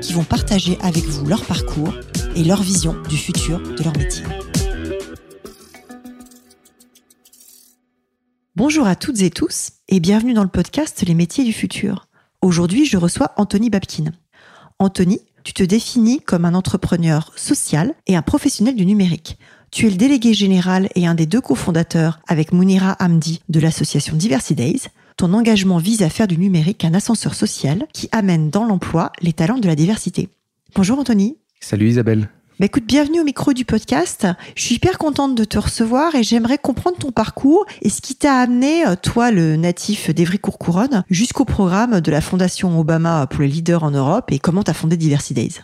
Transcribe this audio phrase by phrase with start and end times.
[0.00, 1.92] qui vont partager avec vous leur parcours
[2.34, 4.24] et leur vision du futur de leur métier.
[8.56, 12.08] Bonjour à toutes et tous et bienvenue dans le podcast Les métiers du futur.
[12.42, 14.12] Aujourd'hui, je reçois Anthony Babkin.
[14.78, 19.38] Anthony, tu te définis comme un entrepreneur social et un professionnel du numérique.
[19.70, 24.16] Tu es le délégué général et un des deux cofondateurs avec Mounira Hamdi de l'association
[24.16, 24.82] Diversity Days.
[25.20, 29.34] Ton engagement vise à faire du numérique un ascenseur social qui amène dans l'emploi les
[29.34, 30.30] talents de la diversité.
[30.74, 31.36] Bonjour Anthony.
[31.60, 32.30] Salut Isabelle.
[32.58, 34.26] Bah écoute, bienvenue au micro du podcast.
[34.56, 38.14] Je suis hyper contente de te recevoir et j'aimerais comprendre ton parcours et ce qui
[38.14, 43.48] t'a amené, euh, toi, le natif d'Evry-Courcouronne, jusqu'au programme de la Fondation Obama pour les
[43.48, 45.60] leaders en Europe et comment t'as fondé Diversity Days.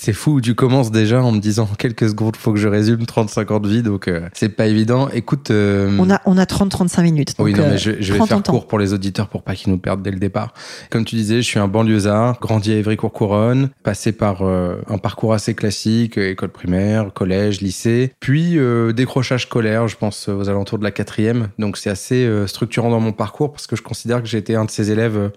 [0.00, 3.50] C'est fou, tu commences déjà en me disant quelques secondes, faut que je résume 35
[3.50, 5.08] ans de vie, donc euh, c'est pas évident.
[5.08, 5.50] Écoute.
[5.50, 7.34] Euh, on a, on a 30-35 minutes.
[7.40, 9.78] oui, non, mais je, je vais faire court pour les auditeurs pour pas qu'ils nous
[9.78, 10.54] perdent dès le départ.
[10.90, 15.34] Comme tu disais, je suis un banlieusard, grandi à Évry-Courcouronne, passé par euh, un parcours
[15.34, 18.56] assez classique, école primaire, collège, lycée, puis
[18.94, 21.48] décrochage scolaire, je pense aux alentours de la quatrième.
[21.58, 24.64] Donc c'est assez structurant dans mon parcours parce que je considère que j'ai été un
[24.64, 25.30] de ces élèves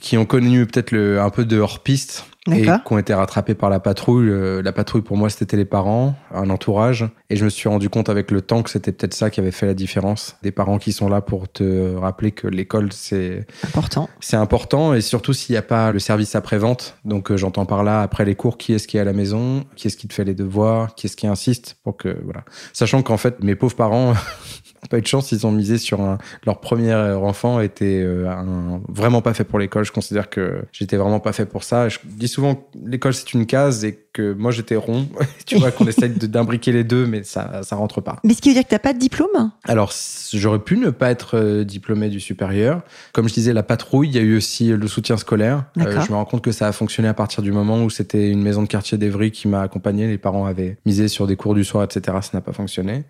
[0.00, 3.80] qui ont connu peut-être un peu de hors-piste et qui ont été rattrapés par la
[3.80, 4.28] patrouille.
[4.28, 7.08] Euh, la patrouille, pour moi, c'était les parents, un entourage.
[7.30, 9.50] Et je me suis rendu compte avec le temps que c'était peut-être ça qui avait
[9.50, 10.36] fait la différence.
[10.42, 14.08] Des parents qui sont là pour te rappeler que l'école, c'est important.
[14.20, 14.94] C'est important.
[14.94, 16.96] Et surtout s'il n'y a pas le service après-vente.
[17.04, 19.64] Donc, euh, j'entends par là, après les cours, qui est-ce qui est à la maison?
[19.76, 20.94] Qui est-ce qui te fait les devoirs?
[20.94, 22.44] Qui est-ce qui insiste pour que, voilà.
[22.72, 24.14] Sachant qu'en fait, mes pauvres parents,
[24.88, 28.80] pas eu de chance, ils ont misé sur un, leur premier enfant était euh, un,
[28.88, 29.84] vraiment pas fait pour l'école.
[29.84, 31.88] Je considère que j'étais vraiment pas fait pour ça.
[31.88, 35.08] Je dis souvent l'école c'est une case et que moi j'étais rond.
[35.46, 38.16] tu vois qu'on essaie d'imbriquer les deux, mais ça ça rentre pas.
[38.24, 39.92] Mais ce qui veut dire que t'as pas de diplôme Alors
[40.32, 42.80] j'aurais pu ne pas être euh, diplômé du supérieur.
[43.12, 45.64] Comme je disais, la patrouille, il y a eu aussi le soutien scolaire.
[45.78, 48.30] Euh, je me rends compte que ça a fonctionné à partir du moment où c'était
[48.30, 50.06] une maison de quartier d'Evry qui m'a accompagné.
[50.06, 52.18] Les parents avaient misé sur des cours du soir, etc.
[52.22, 53.04] Ça n'a pas fonctionné.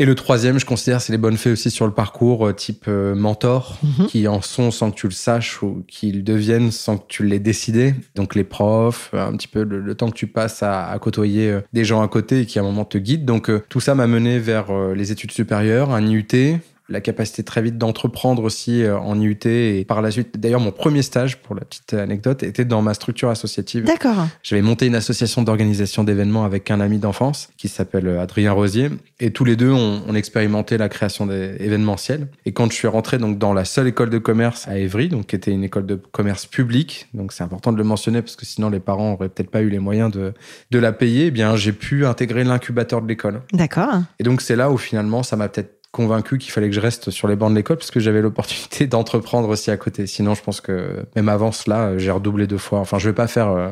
[0.00, 2.84] Et le troisième, je considère, c'est les bonnes fées aussi sur le parcours, euh, type
[2.86, 4.06] euh, mentor, mhm.
[4.06, 7.40] qui en sont sans que tu le saches ou qu'ils deviennent sans que tu l'aies
[7.40, 7.94] décidé.
[8.14, 11.60] Donc les profs, un petit peu le, temps que tu passes à, à, côtoyer euh,
[11.72, 13.24] des gens à côté et qui à un moment te guident.
[13.24, 17.78] Donc tout ça m'a mené vers les études supérieures, un IUT, la capacité très vite
[17.78, 20.38] d'entreprendre aussi euh, en IUT et par la suite.
[20.38, 23.84] D'ailleurs, mon premier stage, pour la petite anecdote, était dans ma structure associative.
[23.84, 24.26] D'accord.
[24.42, 28.90] J'avais monté une association d'organisation d'événements avec un ami d'enfance qui s'appelle euh, Adrien Rosier
[29.20, 32.28] et tous les deux, on, on expérimentait la création d'événementiels.
[32.46, 35.26] Et quand je suis rentré donc dans la seule école de commerce à Évry, donc
[35.26, 38.46] qui était une école de commerce publique, donc c'est important de le mentionner parce que
[38.46, 40.32] sinon les parents auraient peut-être pas eu les moyens de,
[40.70, 43.42] de la payer, eh bien j'ai pu intégrer l'incubateur de l'école.
[43.52, 44.02] D'accord.
[44.18, 47.10] Et donc c'est là où finalement ça m'a peut-être convaincu qu'il fallait que je reste
[47.10, 50.06] sur les bancs de l'école parce que j'avais l'opportunité d'entreprendre aussi à côté.
[50.06, 52.80] Sinon, je pense que même avant cela, j'ai redoublé deux fois.
[52.80, 53.70] Enfin, je vais pas faire, euh,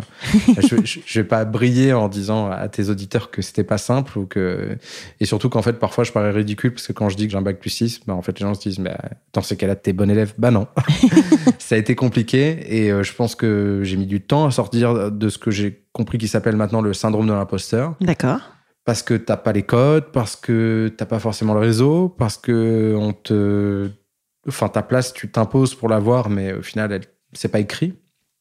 [0.58, 4.26] je, je, vais pas briller en disant à tes auditeurs que c'était pas simple ou
[4.26, 4.78] que,
[5.20, 7.38] et surtout qu'en fait, parfois, je parais ridicule parce que quand je dis que j'ai
[7.38, 8.96] un bac plus 6, ben, en fait, les gens se disent, mais
[9.34, 10.32] dans ces cas-là, t'es bon élève.
[10.38, 10.66] Bah non.
[11.58, 15.10] Ça a été compliqué et euh, je pense que j'ai mis du temps à sortir
[15.10, 17.94] de ce que j'ai compris qui s'appelle maintenant le syndrome de l'imposteur.
[18.00, 18.55] D'accord
[18.86, 22.94] parce que t'as pas les codes, parce que t'as pas forcément le réseau, parce que
[22.96, 23.90] on te,
[24.48, 26.98] enfin ta place tu t'imposes pour l'avoir, mais au final
[27.34, 27.94] c'est pas écrit.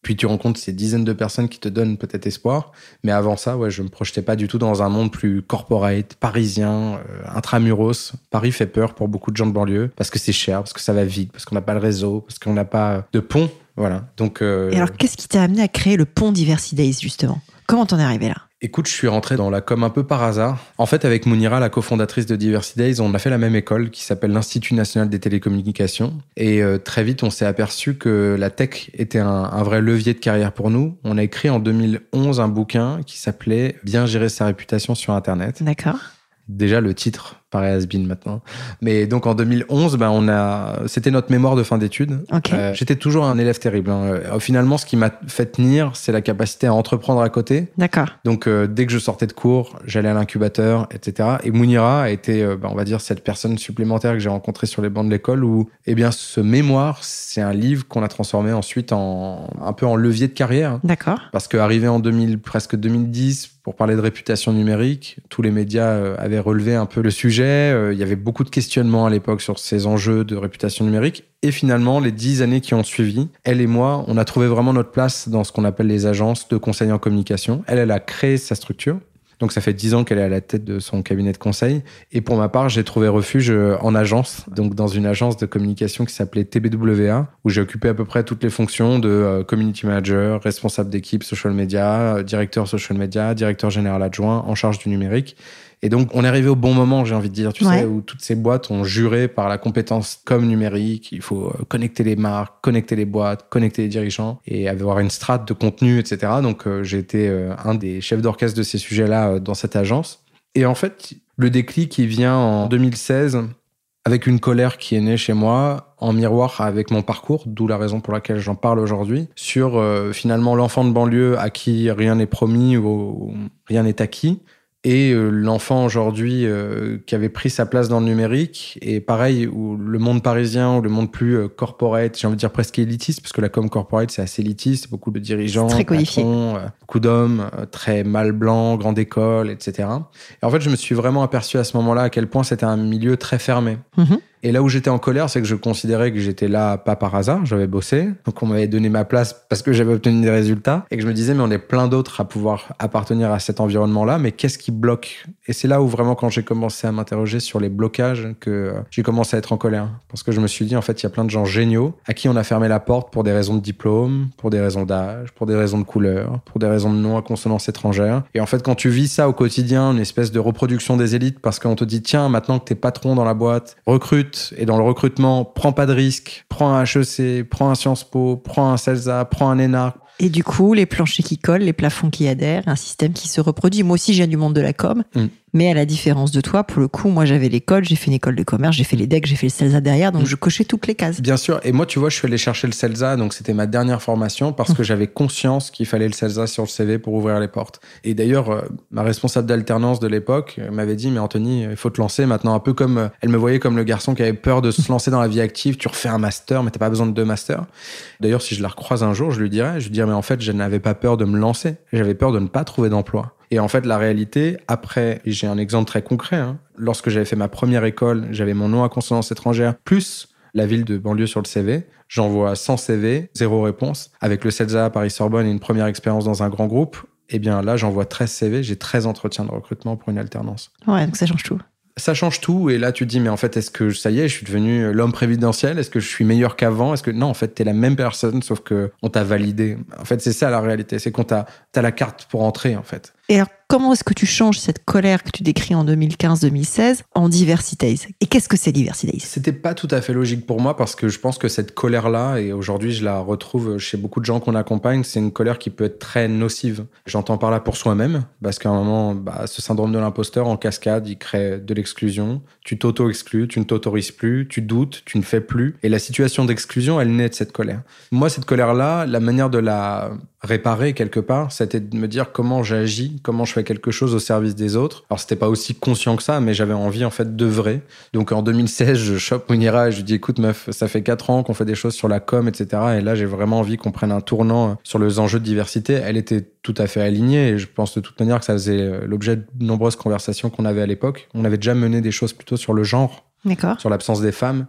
[0.04, 2.74] Puis tu rencontres ces dizaines de personnes qui te donnent peut-être espoir,
[3.04, 6.14] mais avant ça, ouais, je me projetais pas du tout dans un monde plus corporate,
[6.14, 8.14] parisien, euh, intramuros.
[8.30, 10.80] Paris fait peur pour beaucoup de gens de banlieue parce que c'est cher, parce que
[10.80, 13.50] ça va vite, parce qu'on n'a pas le réseau, parce qu'on n'a pas de pont,
[13.76, 14.06] voilà.
[14.42, 17.42] Euh, Et alors, qu'est-ce qui t'a amené à créer le pont Diversity Days justement?
[17.66, 18.45] Comment t'en es arrivé là?
[18.62, 20.58] Écoute, je suis rentré dans la com un peu par hasard.
[20.78, 23.90] En fait, avec Mounira, la cofondatrice de Diversity Days, on a fait la même école
[23.90, 26.14] qui s'appelle l'Institut national des télécommunications.
[26.38, 30.14] Et euh, très vite, on s'est aperçu que la tech était un, un, vrai levier
[30.14, 30.98] de carrière pour nous.
[31.04, 35.62] On a écrit en 2011 un bouquin qui s'appelait Bien gérer sa réputation sur Internet.
[35.62, 36.00] D'accord.
[36.48, 38.42] Déjà, le titre paraît has maintenant.
[38.82, 42.20] Mais donc en 2011, ben on a, c'était notre mémoire de fin d'études.
[42.54, 43.90] Euh, j'étais toujours un élève terrible.
[43.90, 44.04] Hein.
[44.06, 47.68] Euh, finalement, ce qui m'a fait tenir, c'est la capacité à entreprendre à côté.
[47.78, 48.08] D'accord.
[48.26, 51.38] Donc euh, dès que je sortais de cours, j'allais à l'incubateur, etc.
[51.44, 54.82] Et Mounira a été, ben, on va dire, cette personne supplémentaire que j'ai rencontrée sur
[54.82, 58.52] les bancs de l'école où, eh bien, ce mémoire, c'est un livre qu'on a transformé
[58.52, 60.80] ensuite en un peu en levier de carrière.
[60.84, 61.20] D'accord.
[61.32, 66.40] Parce qu'arrivé en 2000, presque 2010, pour parler de réputation numérique, tous les médias avaient
[66.40, 67.45] relevé un peu le sujet.
[67.46, 71.24] Euh, il y avait beaucoup de questionnements à l'époque sur ces enjeux de réputation numérique.
[71.42, 74.74] Et finalement, les dix années qui ont suivi, elle et moi, on a trouvé vraiment
[74.74, 77.64] notre place dans ce qu'on appelle les agences de conseil en communication.
[77.68, 79.00] Elle, elle a créé sa structure.
[79.40, 81.84] Donc ça fait dix ans qu'elle est à la tête de son cabinet de conseil.
[82.12, 85.46] Et pour ma part, j'ai trouvé refuge euh, en agence, donc dans une agence de
[85.46, 89.44] communication qui s'appelait TBWA, où j'ai occupé à peu près toutes les fonctions de euh,
[89.44, 94.90] community manager, responsable d'équipe social media, directeur social media, directeur général adjoint en charge du
[94.90, 95.36] numérique.
[95.86, 98.02] Et donc, on est arrivé au bon moment, j'ai envie de dire, tu sais, où
[98.02, 102.16] toutes ces boîtes ont juré par la compétence comme numérique, il faut euh, connecter les
[102.16, 106.18] marques, connecter les boîtes, connecter les dirigeants et avoir une strate de contenu, etc.
[106.42, 110.26] Donc, euh, j'ai été euh, un des chefs d'orchestre de ces sujets-là dans cette agence.
[110.56, 113.44] Et en fait, le déclic, il vient en 2016
[114.06, 117.78] avec une colère qui est née chez moi en miroir avec mon parcours, d'où la
[117.78, 119.84] raison pour laquelle j'en parle aujourd'hui, sur
[120.14, 123.34] finalement l'enfant de banlieue à qui rien n'est promis ou
[123.68, 124.42] rien n'est acquis,
[124.86, 128.78] et euh, l'enfant aujourd'hui euh, qui avait pris sa place dans le numérique.
[128.84, 132.40] Et pareil où le monde parisien ou le monde plus euh, corporate j'ai envie de
[132.40, 134.92] dire presque élitiste parce que la com corporate c'est assez élitiste.
[134.92, 135.84] Beaucoup de dirigeants très
[136.82, 139.90] beaucoup d'hommes très mal blancs grande école etc
[140.42, 142.66] et en fait je me suis vraiment aperçu à ce moment-là à quel point c'était
[142.66, 143.80] un milieu très fermé.
[143.98, 144.20] Mm-hmm.
[144.46, 147.16] Et là où j'étais en colère, c'est que je considérais que j'étais là pas par
[147.16, 150.86] hasard, j'avais bossé, donc on m'avait donné ma place parce que j'avais obtenu des résultats,
[150.92, 153.60] et que je me disais, mais on est plein d'autres à pouvoir appartenir à cet
[153.60, 155.26] environnement-là, mais qu'est-ce qui bloque?
[155.48, 158.74] Et c'est là où vraiment, quand j'ai commencé à m'interroger sur les blocages, que euh,
[158.92, 159.90] j'ai commencé à être en colère.
[160.10, 161.96] Parce que je me suis dit, en fait, il y a plein de gens géniaux
[162.06, 164.86] à qui on a fermé la porte pour des raisons de diplôme, pour des raisons
[164.86, 168.22] d'âge, pour des raisons de couleur, pour des raisons de non à consonance étrangère.
[168.36, 171.40] Et en fait, quand tu vis ça au quotidien, une espèce de reproduction des élites,
[171.40, 174.78] parce qu'on te dit, tiens, maintenant que t'es patron dans la boîte, recrute et dans
[174.78, 178.78] le recrutement, prends pas de risques, prends un HEC, prends un Sciences Po, prends un
[178.78, 179.96] CELSA, prends un ENA.
[180.20, 183.42] Et du coup, les planchers qui collent, les plafonds qui adhèrent, un système qui se
[183.42, 183.84] reproduit.
[183.84, 185.04] Moi aussi, j'ai du monde de la com.
[185.14, 185.26] Mm.
[185.56, 188.14] Mais à la différence de toi, pour le coup, moi j'avais l'école, j'ai fait une
[188.14, 190.26] école de commerce, j'ai fait les decks, j'ai fait le CELSA derrière, donc mm.
[190.26, 191.22] je cochais toutes les cases.
[191.22, 191.62] Bien sûr.
[191.64, 194.52] Et moi, tu vois, je suis allé chercher le CELSA, donc c'était ma dernière formation
[194.52, 194.86] parce que mm.
[194.86, 197.80] j'avais conscience qu'il fallait le CELSA sur le CV pour ouvrir les portes.
[198.04, 201.90] Et d'ailleurs, euh, ma responsable d'alternance de l'époque euh, m'avait dit, mais Anthony, il faut
[201.90, 204.34] te lancer maintenant, un peu comme euh, elle me voyait comme le garçon qui avait
[204.34, 205.78] peur de se lancer dans la vie active.
[205.78, 207.66] Tu refais un master, mais t'as pas besoin de deux masters.
[208.20, 210.22] D'ailleurs, si je la recroise un jour, je lui dirais, je lui dirais, mais en
[210.22, 211.76] fait, je n'avais pas peur de me lancer.
[211.94, 213.36] J'avais peur de ne pas trouver d'emploi.
[213.56, 216.36] Et en fait, la réalité, après, j'ai un exemple très concret.
[216.36, 216.60] Hein.
[216.78, 220.84] Lorsque j'avais fait ma première école, j'avais mon nom à consonance étrangère, plus la ville
[220.84, 221.88] de banlieue sur le CV.
[222.10, 224.12] J'envoie 100 CV, zéro réponse.
[224.20, 226.98] Avec le CELSA à Paris-Sorbonne et une première expérience dans un grand groupe,
[227.30, 230.74] eh bien là, j'envoie 13 CV, j'ai 13 entretiens de recrutement pour une alternance.
[230.86, 231.62] Ouais, donc ça change tout
[231.98, 232.70] ça change tout.
[232.70, 234.46] Et là, tu te dis, mais en fait, est-ce que ça y est, je suis
[234.46, 236.94] devenu l'homme prévidentiel Est-ce que je suis meilleur qu'avant?
[236.94, 239.78] Est-ce que non, en fait, tu es la même personne, sauf que on t'a validé.
[239.98, 241.00] En fait, c'est ça la réalité.
[241.00, 243.14] C'est qu'on t'a as la carte pour entrer, en fait.
[243.28, 247.28] Et alors, comment est-ce que tu changes cette colère que tu décris en 2015-2016 en
[247.28, 247.96] diversité?
[248.22, 249.18] Et qu'est-ce que c'est diversité?
[249.20, 252.38] C'était pas tout à fait logique pour moi parce que je pense que cette colère-là,
[252.38, 255.72] et aujourd'hui je la retrouve chez beaucoup de gens qu'on accompagne, c'est une colère qui
[255.72, 256.86] peut être très nocive.
[257.08, 260.58] J'entends par là pour soi-même, parce qu'à un moment, bah, ce syndrome de l'imposteur en
[260.58, 262.44] cascade, il crée de l'exclusion.
[262.66, 265.76] Tu t'auto-exclus, tu ne t'autorises plus, tu doutes, tu ne fais plus.
[265.84, 267.82] Et la situation d'exclusion, elle naît de cette colère.
[268.12, 270.12] Moi, cette colère-là, la manière de la
[270.46, 274.20] réparer quelque part, c'était de me dire comment j'agis, comment je fais quelque chose au
[274.20, 275.04] service des autres.
[275.10, 277.82] Alors c'était pas aussi conscient que ça, mais j'avais envie en fait de vrai.
[278.14, 281.30] Donc en 2016, je chope Munira et je lui dis écoute meuf, ça fait quatre
[281.30, 282.82] ans qu'on fait des choses sur la com, etc.
[282.98, 285.94] Et là j'ai vraiment envie qu'on prenne un tournant sur les enjeux de diversité.
[285.94, 288.82] Elle était tout à fait alignée et je pense de toute manière que ça faisait
[288.82, 291.28] euh, l'objet de nombreuses conversations qu'on avait à l'époque.
[291.34, 293.26] On avait déjà mené des choses plutôt sur le genre,
[293.80, 294.68] sur l'absence des femmes.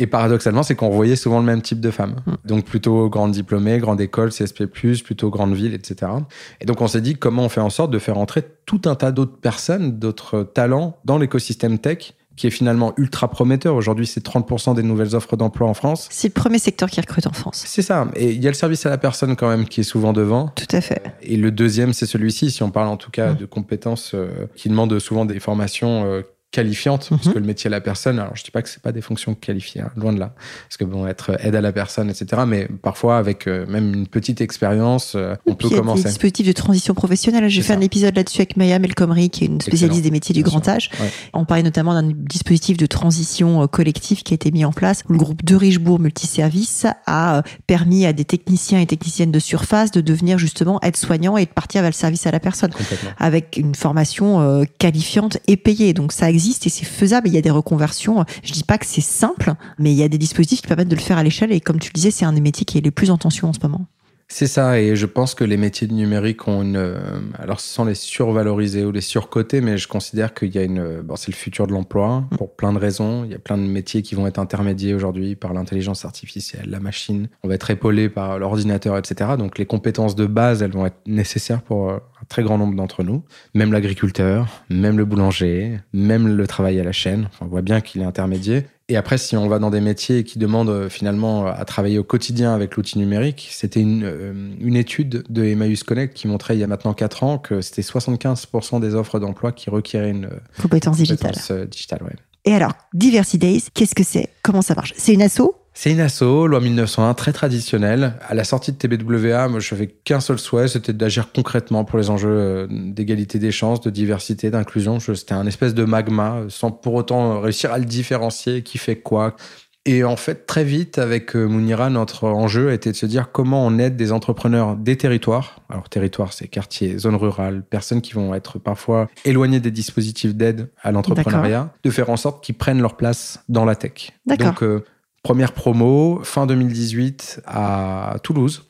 [0.00, 2.16] Et paradoxalement, c'est qu'on voyait souvent le même type de femmes.
[2.26, 2.32] Mm.
[2.44, 6.12] Donc plutôt grande diplômée, grande école, CSP+, plutôt grande ville, etc.
[6.60, 8.94] Et donc on s'est dit comment on fait en sorte de faire entrer tout un
[8.94, 13.74] tas d'autres personnes, d'autres talents dans l'écosystème tech qui est finalement ultra prometteur.
[13.74, 16.06] Aujourd'hui, c'est 30% des nouvelles offres d'emploi en France.
[16.10, 17.64] C'est le premier secteur qui recrute en France.
[17.66, 18.06] C'est ça.
[18.14, 20.48] Et il y a le service à la personne quand même qui est souvent devant.
[20.54, 21.02] Tout à fait.
[21.20, 23.36] Et le deuxième, c'est celui-ci, si on parle en tout cas mm.
[23.36, 27.34] de compétences euh, qui demandent souvent des formations euh, qualifiantes, parce mhm.
[27.34, 29.34] que le métier à la personne, alors je dis pas que c'est pas des fonctions
[29.34, 30.34] qualifiées, hein, loin de là,
[30.66, 32.42] parce que bon, être aide à la personne, etc.
[32.46, 36.04] Mais parfois, avec euh, même une petite expérience, euh, on peut commencer.
[36.04, 37.48] Des dispositifs de transition professionnelle.
[37.48, 40.42] J'ai fait un épisode là-dessus avec Maya Melcomri, qui est une spécialiste des métiers du
[40.42, 40.90] grand âge.
[41.34, 45.02] On parlait notamment d'un dispositif de transition euh, collectif qui a été mis en place,
[45.06, 49.90] où le groupe de Richebourg Multiservice a permis à des techniciens et techniciennes de surface
[49.90, 52.70] de devenir justement aide-soignants et de partir vers le service à la personne,
[53.18, 55.92] avec une formation qualifiante et payée.
[55.92, 57.28] Donc ça existe et c'est faisable.
[57.28, 58.24] Il y a des reconversions.
[58.42, 60.96] Je dis pas que c'est simple, mais il y a des dispositifs qui permettent de
[60.96, 61.52] le faire à l'échelle.
[61.52, 63.48] Et comme tu le disais, c'est un des métiers qui est les plus en tension
[63.48, 63.86] en ce moment.
[64.30, 66.76] C'est ça, et je pense que les métiers du numérique ont une.
[66.76, 66.98] Euh,
[67.38, 71.00] alors, sans les survaloriser ou les surcoter, mais je considère qu'il y a une.
[71.00, 73.24] Bon, c'est le futur de l'emploi pour plein de raisons.
[73.24, 76.78] Il y a plein de métiers qui vont être intermédiés aujourd'hui par l'intelligence artificielle, la
[76.78, 77.28] machine.
[77.42, 79.30] On va être épaulé par l'ordinateur, etc.
[79.38, 82.74] Donc, les compétences de base, elles vont être nécessaires pour euh, un très grand nombre
[82.74, 83.22] d'entre nous.
[83.54, 87.30] Même l'agriculteur, même le boulanger, même le travail à la chaîne.
[87.40, 88.64] on voit bien qu'il est intermédiaire.
[88.90, 92.04] Et après, si on va dans des métiers qui demandent euh, finalement à travailler au
[92.04, 96.60] quotidien avec l'outil numérique, c'était une, euh, une, étude de Emmaüs Connect qui montrait il
[96.60, 100.40] y a maintenant 4 ans que c'était 75% des offres d'emploi qui requéraient une euh,
[100.62, 101.34] compétence, digitale.
[101.68, 102.16] digitale ouais.
[102.46, 104.30] Et alors, Diversity Days, qu'est-ce que c'est?
[104.42, 104.94] Comment ça marche?
[104.96, 105.42] C'est une asso?
[105.80, 108.14] C'est une asso, loi 1901, très traditionnelle.
[108.26, 112.00] À la sortie de TBWA, moi, je n'avais qu'un seul souhait, c'était d'agir concrètement pour
[112.00, 114.98] les enjeux euh, d'égalité des chances, de diversité, d'inclusion.
[114.98, 119.36] C'était un espèce de magma, sans pour autant réussir à le différencier, qui fait quoi.
[119.84, 123.64] Et en fait, très vite, avec euh, Mounira, notre enjeu été de se dire comment
[123.64, 125.60] on aide des entrepreneurs des territoires.
[125.70, 130.70] Alors, territoire, c'est quartier, zone rurale, personnes qui vont être parfois éloignées des dispositifs d'aide
[130.82, 134.10] à l'entrepreneuriat, de faire en sorte qu'ils prennent leur place dans la tech.
[134.26, 134.84] Donc, euh,
[135.22, 138.68] Première promo, fin 2018 à Toulouse,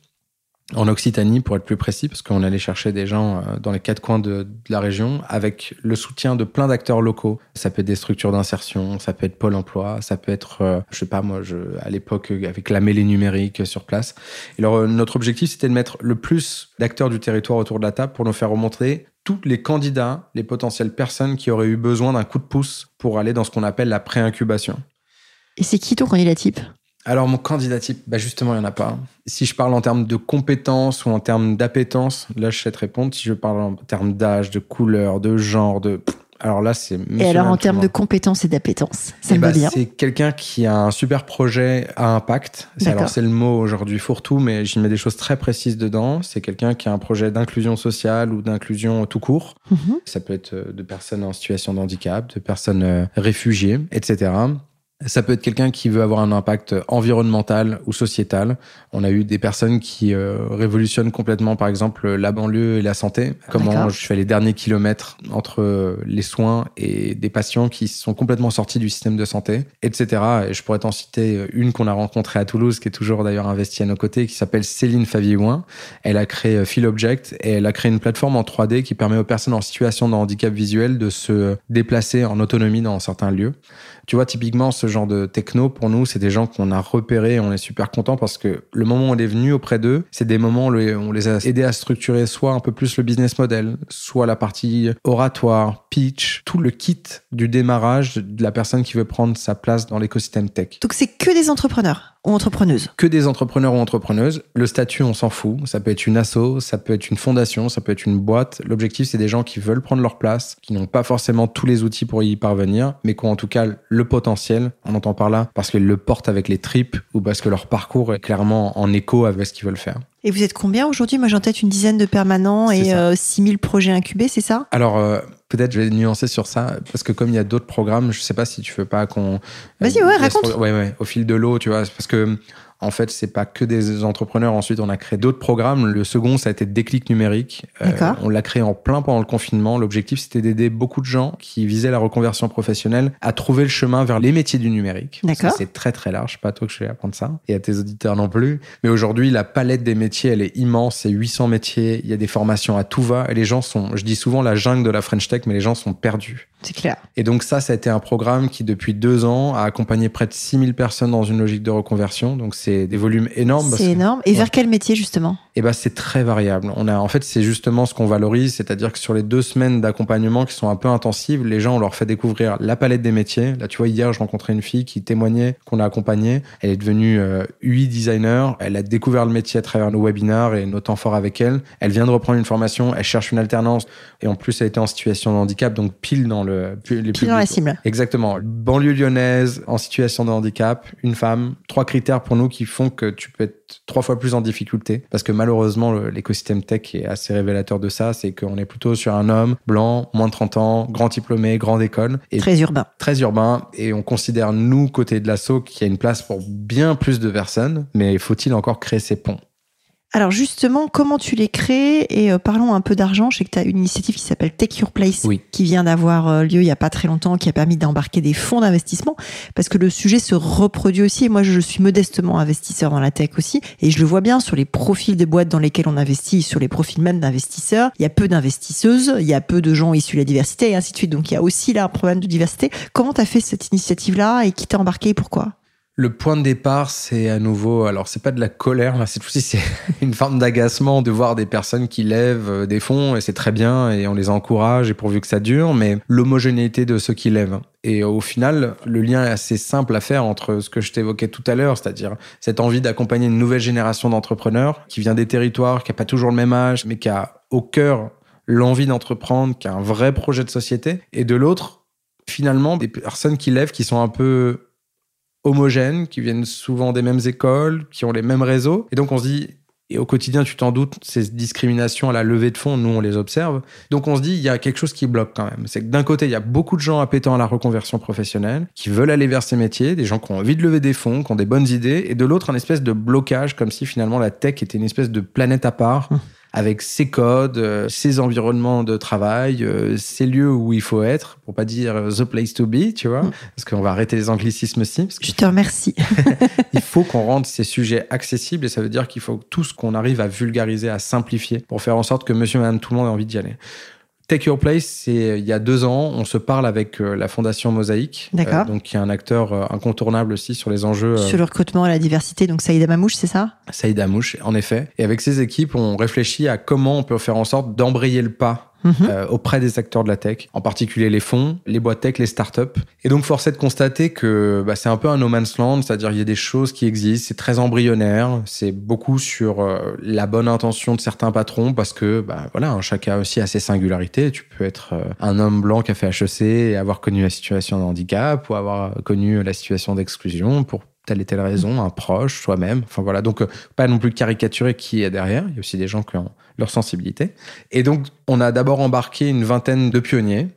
[0.75, 3.79] en Occitanie pour être plus précis, parce qu'on allait chercher des gens euh, dans les
[3.79, 7.39] quatre coins de, la région avec le soutien de plein d'acteurs locaux.
[7.55, 10.81] Ça peut être des structures d'insertion, ça peut être Pôle emploi, ça peut être, euh,
[10.91, 11.41] je sais pas moi,
[11.81, 14.15] à l'époque avec la mêlée numérique sur place.
[14.57, 17.85] Et alors, euh, notre objectif, c'était de mettre le plus d'acteurs du territoire autour de
[17.85, 21.77] la table pour nous faire remontrer tous les candidats, les potentielles personnes qui auraient eu
[21.77, 24.77] besoin d'un coup de pouce pour aller dans ce qu'on appelle la pré-incubation.
[25.59, 26.59] Et c'est qui ton candidat type
[27.05, 28.97] alors mon candidat type, bah justement, il n'y en a pas.
[29.25, 32.77] Si je parle en termes de compétences ou en termes d'appétence, là je sais te
[32.77, 33.15] répondre.
[33.15, 36.01] Si je parle en termes d'âge, de couleur, de genre, de...
[36.41, 36.99] Alors là, c'est...
[37.17, 39.69] Et alors en termes de compétences et d'appétence, ça me eh va bien.
[39.73, 42.69] C'est quelqu'un qui a un super projet à impact.
[42.85, 46.21] Alors c'est le mot aujourd'hui fourre-tout, mais j'y mets des choses très précises dedans.
[46.21, 49.55] C'est quelqu'un qui a un projet d'inclusion sociale ou d'inclusion tout court.
[49.71, 49.99] Mhm.
[50.05, 54.31] Ça peut être de personnes en situation de handicap, de personnes euh, réfugiées, etc.
[55.05, 58.57] Ça peut être quelqu'un qui veut avoir un impact environnemental ou sociétal.
[58.91, 62.93] On a eu des personnes qui euh, révolutionnent complètement, par exemple, la banlieue et la
[62.93, 63.31] santé.
[63.49, 68.49] Comment je fais les derniers kilomètres entre les soins et des patients qui sont complètement
[68.49, 70.21] sortis du système de santé, etc.
[70.49, 73.47] Et je pourrais t'en citer une qu'on a rencontrée à Toulouse, qui est toujours d'ailleurs
[73.47, 75.63] investie à nos côtés, qui s'appelle Céline Favieouin.
[76.03, 79.17] Elle a créé Feel Object et elle a créé une plateforme en 3D qui permet
[79.17, 83.53] aux personnes en situation de handicap visuel de se déplacer en autonomie dans certains lieux.
[84.09, 87.39] Tu vois, typiquement, ce genre de techno, pour nous, c'est des gens qu'on a repérés
[87.39, 90.25] on est super content parce que le moment où on est venu auprès d'eux, c'est
[90.25, 93.37] des moments où on les a aidés à structurer soit un peu plus le business
[93.37, 98.93] model, soit la partie oratoire, pitch, tout le kit du démarrage de la personne qui
[98.93, 100.79] veut prendre sa place dans l'écosystème tech.
[100.81, 104.43] Donc c'est que des entrepreneurs ou entrepreneuses Que des entrepreneurs ou entrepreneuses.
[104.53, 105.57] Le statut, on s'en fout.
[105.65, 108.61] Ça peut être une asso, ça peut être une fondation, ça peut être une boîte.
[108.65, 111.83] L'objectif, c'est des gens qui veulent prendre leur place, qui n'ont pas forcément tous les
[111.83, 114.71] outils pour y parvenir, mais qui ont en tout cas le potentiel.
[114.85, 117.67] On entend par là parce qu'ils le portent avec les tripes ou parce que leur
[117.67, 119.99] parcours est clairement en écho avec ce qu'ils veulent faire.
[120.23, 121.17] Et vous êtes combien aujourd'hui?
[121.17, 124.67] Moi, j'ai en tête une dizaine de permanents et 6000 euh, projets incubés, c'est ça?
[124.71, 127.65] Alors, euh, peut-être je vais nuancer sur ça, parce que comme il y a d'autres
[127.65, 129.39] programmes, je sais pas si tu veux pas qu'on...
[129.81, 130.55] Vas-y, ouais, raconte.
[130.55, 132.37] Ouais, ouais, au fil de l'eau, tu vois, parce que
[132.81, 134.53] en fait, c'est pas que des entrepreneurs.
[134.53, 135.87] Ensuite, on a créé d'autres programmes.
[135.87, 137.65] Le second, ça a été Déclic numérique.
[137.81, 139.77] Euh, on l'a créé en plein pendant le confinement.
[139.77, 144.05] L'objectif, c'était d'aider beaucoup de gens qui visaient la reconversion professionnelle à trouver le chemin
[144.05, 145.19] vers les métiers du numérique.
[145.23, 145.51] D'accord.
[145.57, 146.39] C'est très très large.
[146.39, 148.61] Pas toi que je vais apprendre ça et à tes auditeurs non plus.
[148.83, 150.97] Mais aujourd'hui, la palette des métiers, elle est immense.
[150.97, 152.01] C'est 800 métiers.
[152.03, 153.25] Il y a des formations à tout va.
[153.29, 155.61] Et les gens sont, je dis souvent la jungle de la French Tech, mais les
[155.61, 156.48] gens sont perdus.
[156.61, 156.97] C'est clair.
[157.15, 160.27] Et donc ça, ça a été un programme qui, depuis deux ans, a accompagné près
[160.27, 162.35] de 6000 personnes dans une logique de reconversion.
[162.35, 163.71] Donc c'est des volumes énormes.
[163.75, 164.21] C'est énorme.
[164.25, 165.37] Et vers quel métier, justement?
[165.55, 166.71] Eh ben, c'est très variable.
[166.75, 169.81] On a, en fait, c'est justement ce qu'on valorise, c'est-à-dire que sur les deux semaines
[169.81, 173.11] d'accompagnement qui sont un peu intensives, les gens, on leur fait découvrir la palette des
[173.11, 173.53] métiers.
[173.55, 176.43] Là, tu vois, hier, je rencontrais une fille qui témoignait qu'on a accompagné.
[176.61, 178.55] Elle est devenue euh, UI designer.
[178.59, 181.61] Elle a découvert le métier à travers nos webinars et nos temps forts avec elle.
[181.79, 182.93] Elle vient de reprendre une formation.
[182.95, 183.85] Elle cherche une alternance.
[184.21, 186.48] Et en plus, elle était en situation de handicap, donc pile dans le,
[186.89, 187.79] les plus dans la cible.
[187.85, 188.37] Exactement.
[188.41, 191.55] Banlieue lyonnaise, en situation de handicap, une femme.
[191.67, 195.03] Trois critères pour nous qui font que tu peux être trois fois plus en difficulté.
[195.09, 198.13] Parce que malheureusement, l'écosystème tech est assez révélateur de ça.
[198.13, 201.81] C'est qu'on est plutôt sur un homme blanc, moins de 30 ans, grand diplômé, grande
[201.81, 202.19] école.
[202.31, 202.85] Et très urbain.
[202.97, 203.67] Très urbain.
[203.73, 207.19] Et on considère, nous, côté de l'assaut, qu'il y a une place pour bien plus
[207.19, 207.87] de personnes.
[207.93, 209.39] Mais faut-il encore créer ces ponts?
[210.11, 213.29] Alors justement, comment tu les crées Et euh, parlons un peu d'argent.
[213.29, 216.27] Je sais que tu as une initiative qui s'appelle Take Your Place, qui vient d'avoir
[216.27, 219.15] euh, lieu il y a pas très longtemps, qui a permis d'embarquer des fonds d'investissement,
[219.53, 221.25] parce que le sujet se reproduit aussi.
[221.25, 224.39] Et moi, je suis modestement investisseur dans la tech aussi, et je le vois bien
[224.39, 227.91] sur les profils de boîtes dans lesquelles on investit, sur les profils même d'investisseurs.
[227.99, 230.71] Il y a peu d'investisseuses, il y a peu de gens issus de la diversité,
[230.71, 231.11] et ainsi de suite.
[231.11, 232.71] Donc il y a aussi là un problème de diversité.
[232.93, 235.58] Comment tu as fait cette initiative-là et qui t'a embarqué et pourquoi?
[235.99, 239.21] Le point de départ, c'est à nouveau, alors c'est pas de la colère, là, cette
[239.21, 239.59] fois-ci, c'est
[240.01, 243.51] une forme d'agacement de voir des personnes qui lèvent euh, des fonds, et c'est très
[243.51, 247.29] bien, et on les encourage, et pourvu que ça dure, mais l'homogénéité de ceux qui
[247.29, 247.59] lèvent.
[247.83, 251.27] Et au final, le lien est assez simple à faire entre ce que je t'évoquais
[251.27, 255.83] tout à l'heure, c'est-à-dire cette envie d'accompagner une nouvelle génération d'entrepreneurs qui vient des territoires,
[255.83, 258.09] qui n'a pas toujours le même âge, mais qui a au cœur
[258.45, 261.83] l'envie d'entreprendre, qui a un vrai projet de société, et de l'autre,
[262.29, 264.68] finalement, des personnes qui lèvent, qui sont un peu
[265.43, 268.87] homogènes, qui viennent souvent des mêmes écoles, qui ont les mêmes réseaux.
[268.91, 269.47] Et donc on se dit,
[269.91, 273.01] et au quotidien, tu t'en doutes, ces discriminations à la levée de fonds, nous, on
[273.01, 273.61] les observe.
[273.89, 275.65] Donc on se dit, il y a quelque chose qui bloque quand même.
[275.65, 278.67] C'est que d'un côté, il y a beaucoup de gens appétants à la reconversion professionnelle,
[278.75, 281.23] qui veulent aller vers ces métiers, des gens qui ont envie de lever des fonds,
[281.23, 284.19] qui ont des bonnes idées, et de l'autre, un espèce de blocage, comme si finalement
[284.19, 286.09] la tech était une espèce de planète à part.
[286.51, 291.37] Avec ses codes, euh, ses environnements de travail, euh, ses lieux où il faut être,
[291.45, 293.31] pour pas dire euh, the place to be, tu vois, mm.
[293.55, 295.07] parce qu'on va arrêter les anglicismes aussi.
[295.21, 295.93] Je te remercie.
[296.73, 299.73] il faut qu'on rende ces sujets accessibles et ça veut dire qu'il faut tout ce
[299.73, 302.99] qu'on arrive à vulgariser, à simplifier, pour faire en sorte que monsieur, madame, tout le
[302.99, 303.55] monde ait envie d'y aller.
[304.29, 307.27] Take Your Place, c'est il y a deux ans, on se parle avec euh, la
[307.27, 311.39] fondation Mosaïque, euh, donc qui est un acteur euh, incontournable aussi sur les enjeux sur
[311.39, 312.45] le recrutement et la diversité.
[312.45, 313.55] Donc Saïd Amamouche, c'est ça?
[313.71, 314.89] Saïd Amouche, en effet.
[314.99, 318.31] Et avec ses équipes, on réfléchit à comment on peut faire en sorte d'embrayer le
[318.31, 318.93] pas Mhm.
[319.01, 322.25] Euh, auprès des acteurs de la tech, en particulier les fonds, les boîtes tech, les
[322.25, 322.79] startups.
[323.03, 325.81] Et donc, force est de constater que bah, c'est un peu un no man's land,
[325.81, 329.95] c'est-à-dire il y a des choses qui existent, c'est très embryonnaire, c'est beaucoup sur euh,
[330.01, 333.59] la bonne intention de certains patrons, parce que bah, voilà, hein, chacun aussi a ses
[333.59, 334.31] singularités.
[334.31, 337.29] Tu peux être euh, un homme blanc qui a fait HEC et avoir connu la
[337.29, 341.89] situation de handicap, ou avoir connu la situation d'exclusion pour telle et telle raison, un
[341.89, 342.81] proche, soi-même.
[342.83, 343.43] Enfin voilà, donc
[343.75, 345.43] pas non plus caricaturer qui est derrière.
[345.49, 347.31] Il y a aussi des gens qui ont leur sensibilité.
[347.71, 350.49] Et donc, on a d'abord embarqué une vingtaine de pionniers,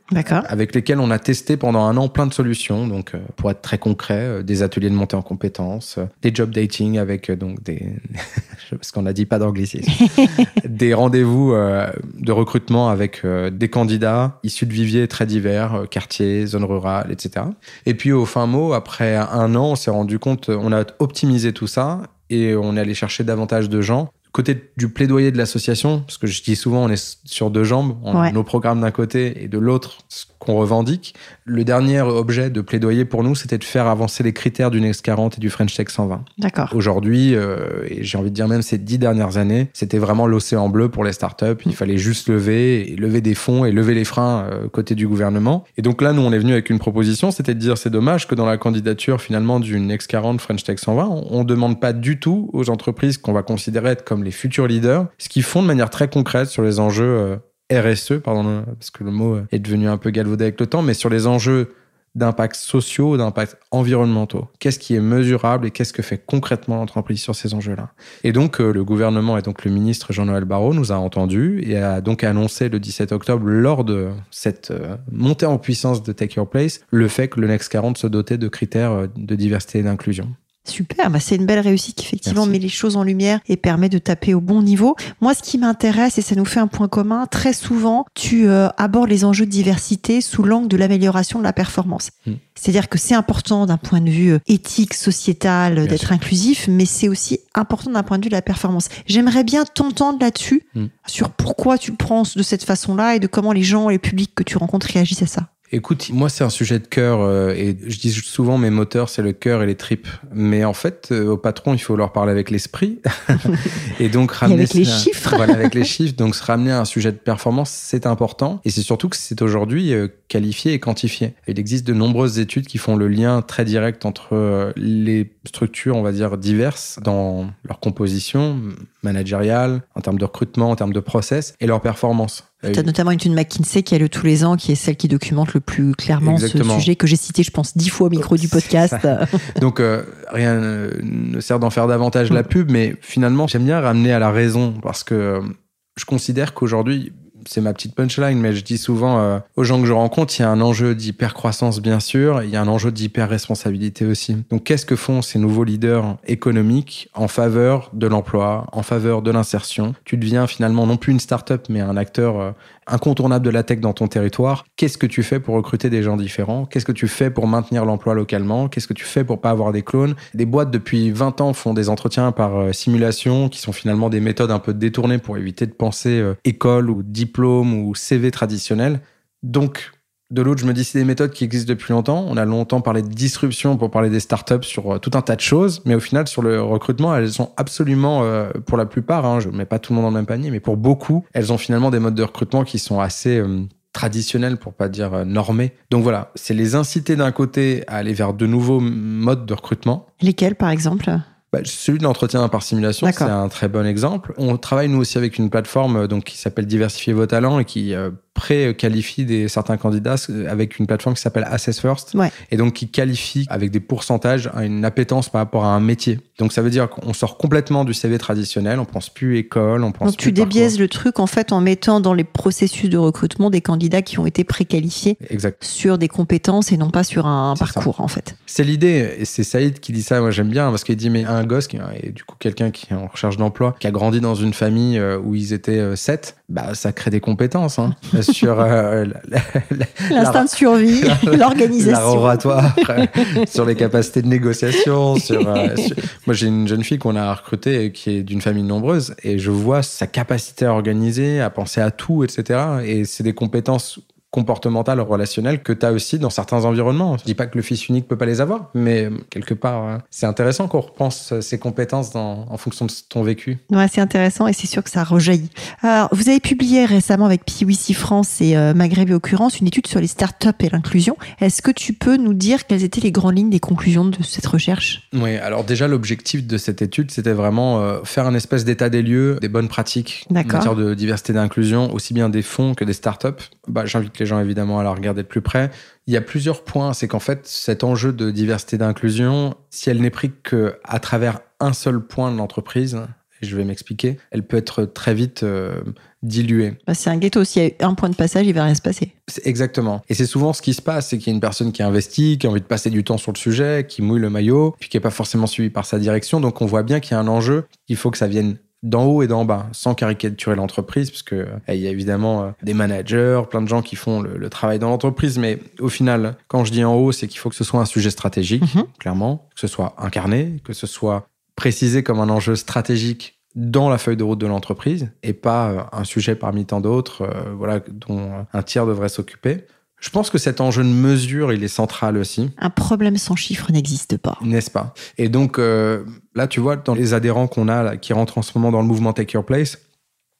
[0.45, 2.85] avec lesquels on a testé pendant un an plein de solutions.
[2.87, 6.31] Donc, euh, pour être très concret, euh, des ateliers de montée en compétences, euh, des
[6.33, 7.95] job dating avec donc des,
[8.69, 9.91] parce qu'on n'a dit pas d'anglicisme,
[10.65, 17.11] des rendez-vous de recrutement avec des candidats issus de viviers très divers, quartiers, zones rurales,
[17.11, 17.45] etc.
[17.85, 21.53] Et puis, au fin mot, après un an, on s'est rendu compte, on a optimisé
[21.53, 25.99] tout ça et on est allé chercher davantage de gens côté du plaidoyer de l'association,
[25.99, 28.91] parce que je dis souvent, on est sur deux jambes, on a nos programmes d'un
[28.91, 29.99] côté et de l'autre,
[30.39, 31.13] qu'on revendique.
[31.45, 35.03] Le dernier objet de plaidoyer pour nous, c'était de faire avancer les critères du Next
[35.03, 36.25] 40 et du French Tech 120.
[36.39, 36.69] D'accord.
[36.73, 40.67] Aujourd'hui, euh, et j'ai envie de dire même ces dix dernières années, c'était vraiment l'océan
[40.67, 41.61] bleu pour les startups.
[41.65, 45.07] Il fallait juste lever, et lever des fonds et lever les freins euh, côté du
[45.07, 45.63] gouvernement.
[45.77, 48.27] Et donc là, nous, on est venu avec une proposition, c'était de dire c'est dommage
[48.27, 51.93] que dans la candidature finalement du Next 40 French Tech 120, on ne demande pas
[51.93, 55.61] du tout aux entreprises qu'on va considérer être comme les futurs leaders, ce qu'ils font
[55.61, 57.39] de manière très concrète sur les enjeux
[57.71, 60.81] euh, RSE, pardon, parce que le mot est devenu un peu galvaudé avec le temps,
[60.81, 61.73] mais sur les enjeux
[62.15, 64.47] d'impact sociaux, d'impact environnementaux.
[64.59, 67.89] Qu'est-ce qui est mesurable et qu'est-ce que fait concrètement l'entreprise sur ces enjeux-là?
[68.23, 71.77] Et donc, euh, le gouvernement et donc le ministre Jean-Noël Barrot nous a entendus et
[71.77, 76.35] a donc annoncé le 17 octobre, lors de cette euh, montée en puissance de Take
[76.35, 79.79] Your Place, le fait que le Next 40 se dotait de critères euh, de diversité
[79.79, 80.35] et d'inclusion.
[80.65, 83.89] Super, bah c'est une belle réussite qui effectivement met les choses en lumière et permet
[83.89, 84.95] de taper au bon niveau.
[85.19, 88.69] Moi, ce qui m'intéresse, et ça nous fait un point commun, très souvent, tu euh,
[88.77, 92.11] abordes les enjeux de diversité sous l'angle de l'amélioration de la performance.
[92.25, 92.35] Hmm.
[92.55, 97.09] C'est-à-dire que c'est important d'un point de vue euh, éthique, sociétal, d'être inclusif, mais c'est
[97.09, 98.87] aussi important d'un point de vue de la performance.
[99.05, 100.85] J'aimerais bien t'entendre là-dessus, hmm.
[101.07, 104.33] sur pourquoi tu le prends de cette façon-là et de comment les gens, les publics
[104.33, 105.49] que tu rencontres réagissent à ça.
[105.75, 109.23] Écoute, moi c'est un sujet de cœur euh, et je dis souvent mes moteurs c'est
[109.23, 110.07] le cœur et les tripes.
[110.31, 112.99] Mais en fait, euh, au patron il faut leur parler avec l'esprit
[113.99, 115.33] et donc ramener avec les chiffres.
[115.35, 116.15] voilà, avec les chiffres.
[116.15, 119.41] Donc se ramener à un sujet de performance c'est important et c'est surtout que c'est
[119.41, 121.33] aujourd'hui euh, qualifié et quantifié.
[121.47, 126.03] Il existe de nombreuses études qui font le lien très direct entre les structures, on
[126.03, 128.61] va dire diverses dans leur composition,
[129.03, 132.45] managériales, en termes de recrutement, en termes de process et leur performance.
[132.63, 134.95] Tu as notamment une étude McKinsey qui a le tous les ans, qui est celle
[134.95, 138.09] qui documente le plus clairement ce sujet que j'ai cité, je pense, dix fois au
[138.09, 138.95] micro du podcast.
[139.59, 144.13] Donc, euh, rien ne sert d'en faire davantage la pub, mais finalement, j'aime bien ramener
[144.13, 145.41] à la raison parce que euh,
[145.97, 147.11] je considère qu'aujourd'hui,
[147.47, 150.41] c'est ma petite punchline, mais je dis souvent euh, aux gens que je rencontre, il
[150.41, 154.37] y a un enjeu d'hyper-croissance, bien sûr, il y a un enjeu d'hyper-responsabilité aussi.
[154.49, 159.31] Donc, qu'est-ce que font ces nouveaux leaders économiques en faveur de l'emploi, en faveur de
[159.31, 159.93] l'insertion?
[160.05, 162.51] Tu deviens finalement non plus une start-up, mais un acteur euh,
[162.87, 164.65] incontournable de la tech dans ton territoire.
[164.75, 166.65] Qu'est-ce que tu fais pour recruter des gens différents?
[166.65, 168.67] Qu'est-ce que tu fais pour maintenir l'emploi localement?
[168.67, 170.15] Qu'est-ce que tu fais pour pas avoir des clones?
[170.33, 174.19] Des boîtes depuis 20 ans font des entretiens par euh, simulation qui sont finalement des
[174.19, 179.01] méthodes un peu détournées pour éviter de penser école ou diplôme ou CV traditionnel.
[179.43, 179.91] Donc,
[180.33, 182.25] de l'autre, je me dis, c'est des méthodes qui existent depuis longtemps.
[182.27, 185.35] On a longtemps parlé de disruption pour parler des startups sur euh, tout un tas
[185.35, 185.81] de choses.
[185.85, 189.49] Mais au final, sur le recrutement, elles sont absolument, euh, pour la plupart, hein, je
[189.49, 191.59] ne mets pas tout le monde dans le même panier, mais pour beaucoup, elles ont
[191.59, 193.61] finalement des modes de recrutement qui sont assez euh,
[193.93, 195.73] traditionnels, pour pas dire normés.
[195.91, 200.07] Donc voilà, c'est les inciter d'un côté à aller vers de nouveaux modes de recrutement.
[200.19, 201.11] Lesquels, par exemple?
[201.53, 204.33] Bah, celui de l'entretien par simulation, c'est un très bon exemple.
[204.37, 207.93] On travaille nous aussi avec une plateforme donc qui s'appelle Diversifier vos talents et qui
[207.93, 210.15] euh, pré-qualifie des, certains candidats
[210.49, 212.15] avec une plateforme qui s'appelle Assess First
[212.51, 216.19] et donc qui qualifie avec des pourcentages une appétence par rapport à un métier.
[216.39, 219.91] Donc ça veut dire qu'on sort complètement du CV traditionnel, on pense plus école, on
[219.91, 223.49] pense donc tu débiaises le truc en fait en mettant dans les processus de recrutement
[223.49, 225.63] des candidats qui ont été préqualifiés exact.
[225.63, 228.35] sur des compétences et non pas sur un parcours en fait.
[228.47, 231.23] C'est l'idée et c'est Saïd qui dit ça, moi j'aime bien parce qu'il dit mais
[231.25, 234.19] un gosse qui est du coup quelqu'un qui est en recherche d'emploi, qui a grandi
[234.19, 237.95] dans une famille euh, où ils étaient euh, sept, bah ça crée des compétences hein.
[238.23, 239.05] sur euh,
[240.09, 242.75] l'instinct de survie, l'organisation, oratoire,
[243.47, 245.15] sur les capacités de négociation.
[245.15, 249.39] Sur, moi, j'ai une jeune fille qu'on a recrutée qui est d'une famille nombreuse et
[249.39, 252.59] je vois sa capacité à organiser, à penser à tout, etc.
[252.85, 253.99] Et c'est des compétences
[254.33, 257.17] comportementales, relationnelles que tu as aussi dans certains environnements.
[257.19, 259.99] Je dis pas que le fils unique peut pas les avoir, mais quelque part, hein,
[260.09, 263.59] c'est intéressant qu'on repense ses compétences en fonction de ton vécu.
[263.69, 265.51] Ouais, c'est intéressant et c'est sûr que ça rejaillit.
[265.81, 269.85] Alors, vous avez publié récemment avec PwC France et euh, Maghreb et Occurrence une étude
[269.85, 271.15] sur les startups et l'inclusion.
[271.39, 274.47] Est-ce que tu peux nous dire quelles étaient les grandes lignes des conclusions de cette
[274.47, 275.07] recherche?
[275.13, 279.03] Oui, alors déjà, l'objectif de cette étude, c'était vraiment euh, faire un espèce d'état des
[279.03, 282.83] lieux, des bonnes pratiques en matière de diversité et d'inclusion, aussi bien des fonds que
[282.83, 283.27] des startups.
[283.67, 285.69] Bah, J'invite les gens évidemment à la regarder de plus près.
[286.07, 286.93] Il y a plusieurs points.
[286.93, 291.73] C'est qu'en fait, cet enjeu de diversité d'inclusion, si elle n'est pris qu'à travers un
[291.73, 292.99] seul point de l'entreprise,
[293.41, 295.81] et je vais m'expliquer, elle peut être très vite euh,
[296.21, 296.75] diluée.
[296.87, 297.43] Bah, c'est un ghetto.
[297.43, 299.13] S'il y a un point de passage, il va rien se passer.
[299.43, 300.01] Exactement.
[300.07, 302.37] Et c'est souvent ce qui se passe, c'est qu'il y a une personne qui investit,
[302.37, 304.89] qui a envie de passer du temps sur le sujet, qui mouille le maillot, puis
[304.89, 306.39] qui n'est pas forcément suivi par sa direction.
[306.39, 307.65] Donc on voit bien qu'il y a un enjeu.
[307.89, 311.47] Il faut que ça vienne d'en haut et d'en bas, sans caricaturer l'entreprise, parce que
[311.67, 314.77] eh, il y a évidemment euh, des managers, plein de gens qui font le, travail
[314.77, 317.63] dans l'entreprise, mais au final, quand je dis en haut, c'est qu'il faut que ce
[317.63, 318.83] soit un sujet stratégique, mhm.
[318.99, 323.97] clairement, que ce soit incarné, que ce soit précisé comme un enjeu stratégique dans la
[323.97, 327.79] feuille de route de l'entreprise et pas euh, un sujet parmi tant d'autres, euh, voilà,
[327.79, 329.65] dont un tiers devrait s'occuper.
[330.03, 332.51] Je pense que cet enjeu de mesure, il est central aussi.
[332.57, 334.37] Un problème sans chiffre n'existe pas.
[334.41, 334.93] N'est-ce pas?
[335.17, 336.03] Et donc, euh,
[336.35, 338.87] là, tu vois, dans les adhérents qu'on a, qui rentrent en ce moment dans le
[338.87, 339.79] mouvement Take Your Place,